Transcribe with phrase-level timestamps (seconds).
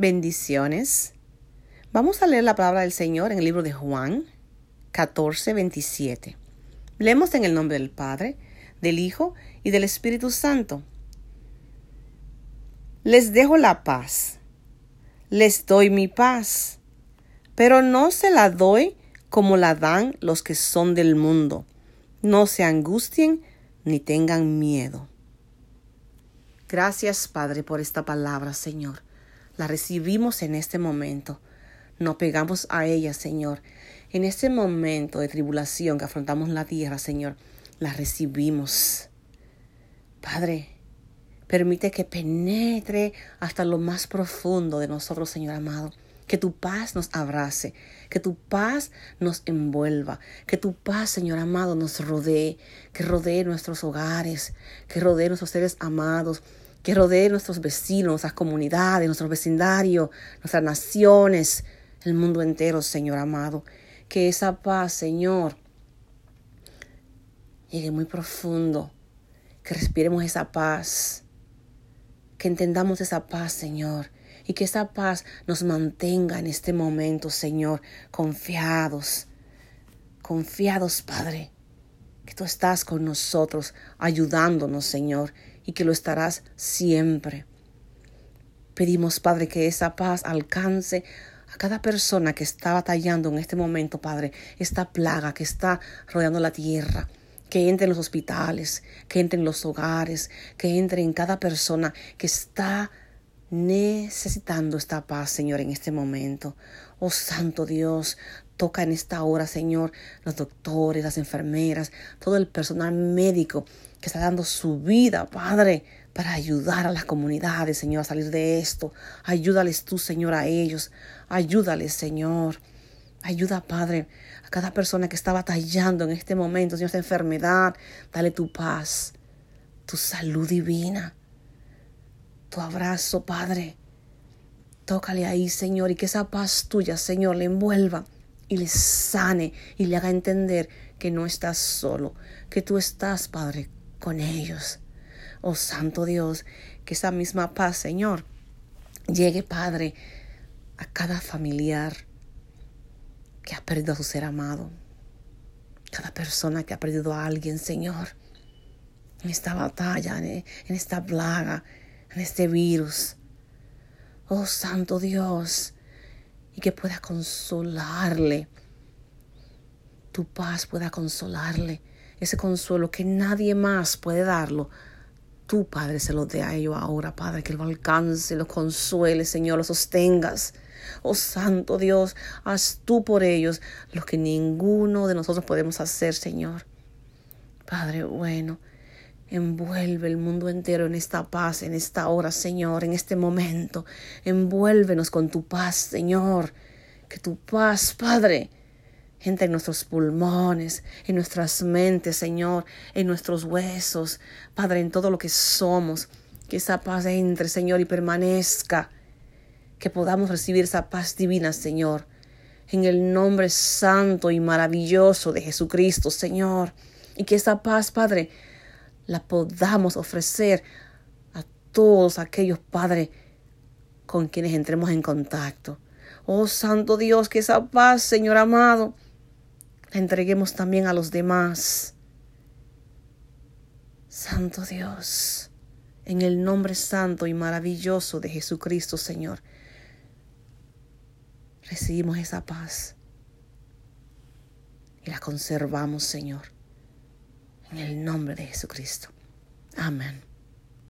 [0.00, 1.14] Bendiciones.
[1.92, 4.26] Vamos a leer la palabra del Señor en el libro de Juan
[4.92, 6.36] 14, 27.
[7.00, 8.36] Leemos en el nombre del Padre,
[8.80, 9.34] del Hijo
[9.64, 10.84] y del Espíritu Santo.
[13.02, 14.38] Les dejo la paz.
[15.30, 16.78] Les doy mi paz.
[17.56, 18.94] Pero no se la doy
[19.30, 21.66] como la dan los que son del mundo.
[22.22, 23.42] No se angustien
[23.84, 25.08] ni tengan miedo.
[26.68, 29.07] Gracias, Padre, por esta palabra, Señor.
[29.58, 31.40] La recibimos en este momento.
[31.98, 33.60] Nos pegamos a ella, Señor.
[34.10, 37.36] En este momento de tribulación que afrontamos la tierra, Señor,
[37.78, 39.10] la recibimos.
[40.22, 40.68] Padre,
[41.46, 45.92] permite que penetre hasta lo más profundo de nosotros, Señor amado
[46.28, 47.74] que tu paz nos abrace,
[48.10, 52.58] que tu paz nos envuelva, que tu paz, Señor amado, nos rodee,
[52.92, 54.52] que rodee nuestros hogares,
[54.86, 56.42] que rodee nuestros seres amados,
[56.82, 61.64] que rodee nuestros vecinos, nuestras comunidades, nuestro vecindario, nuestras naciones,
[62.04, 63.64] el mundo entero, Señor amado.
[64.08, 65.56] Que esa paz, Señor,
[67.70, 68.90] llegue muy profundo,
[69.62, 71.24] que respiremos esa paz,
[72.38, 74.10] que entendamos esa paz, Señor,
[74.46, 79.26] y que esa paz nos mantenga en este momento, Señor, confiados,
[80.22, 81.50] confiados, Padre,
[82.24, 85.34] que tú estás con nosotros, ayudándonos, Señor,
[85.68, 87.44] y que lo estarás siempre.
[88.72, 91.04] Pedimos, Padre, que esa paz alcance
[91.52, 95.78] a cada persona que está batallando en este momento, Padre, esta plaga que está
[96.10, 97.06] rodeando la tierra
[97.50, 101.92] que entre en los hospitales, que entre en los hogares, que entre en cada persona
[102.16, 102.90] que está
[103.50, 106.56] necesitando esta paz, Señor, en este momento.
[106.98, 108.16] Oh Santo Dios,
[108.56, 109.92] toca en esta hora, Señor,
[110.24, 113.66] los doctores, las enfermeras, todo el personal médico
[114.00, 118.58] que está dando su vida, Padre, para ayudar a las comunidades, Señor, a salir de
[118.58, 118.92] esto.
[119.24, 120.90] Ayúdales tú, Señor, a ellos.
[121.28, 122.60] Ayúdales, Señor.
[123.22, 124.08] Ayuda, Padre,
[124.44, 127.74] a cada persona que está batallando en este momento, Señor, esta enfermedad.
[128.12, 129.12] Dale tu paz,
[129.86, 131.14] tu salud divina
[132.48, 133.76] tu abrazo, Padre.
[134.84, 138.04] Tócale ahí, Señor, y que esa paz tuya, Señor, le envuelva
[138.48, 140.68] y le sane y le haga entender
[140.98, 142.14] que no estás solo,
[142.48, 144.80] que tú estás, Padre, con ellos.
[145.40, 146.44] Oh Santo Dios,
[146.84, 148.24] que esa misma paz, Señor,
[149.06, 149.94] llegue, Padre,
[150.76, 152.06] a cada familiar
[153.42, 154.70] que ha perdido a su ser amado,
[155.90, 158.16] cada persona que ha perdido a alguien, Señor,
[159.22, 161.64] en esta batalla, en esta plaga,
[162.10, 163.16] en este virus.
[164.28, 165.74] Oh Santo Dios,
[166.54, 168.48] y que pueda consolarle.
[170.10, 171.80] Tu paz pueda consolarle.
[172.20, 174.70] Ese consuelo que nadie más puede darlo.
[175.46, 179.58] Tu Padre se lo dé a ellos ahora, Padre, que lo alcance, lo consuele, Señor,
[179.58, 180.54] lo sostengas.
[181.02, 183.60] Oh Santo Dios, haz tú por ellos
[183.92, 186.66] lo que ninguno de nosotros podemos hacer, Señor.
[187.64, 188.58] Padre bueno,
[189.30, 193.84] Envuelve el mundo entero en esta paz, en esta hora, Señor, en este momento.
[194.24, 196.54] Envuélvenos con tu paz, Señor.
[197.10, 198.48] Que tu paz, Padre,
[199.22, 202.64] entre en nuestros pulmones, en nuestras mentes, Señor,
[202.94, 204.20] en nuestros huesos,
[204.54, 206.08] Padre, en todo lo que somos.
[206.48, 208.90] Que esa paz entre, Señor, y permanezca.
[209.78, 212.06] Que podamos recibir esa paz divina, Señor.
[212.68, 216.72] En el nombre santo y maravilloso de Jesucristo, Señor.
[217.16, 218.30] Y que esa paz, Padre,
[219.06, 220.62] la podamos ofrecer
[221.34, 221.42] a
[221.72, 223.08] todos aquellos padres
[224.06, 225.78] con quienes entremos en contacto.
[226.24, 228.94] Oh Santo Dios, que esa paz, Señor amado,
[229.92, 231.94] entreguemos también a los demás.
[234.08, 235.50] Santo Dios,
[236.04, 239.40] en el nombre santo y maravilloso de Jesucristo, Señor,
[241.62, 242.96] recibimos esa paz
[245.04, 246.52] y la conservamos, Señor.
[247.70, 249.08] En el nombre de Jesucristo.
[249.76, 250.27] Amén.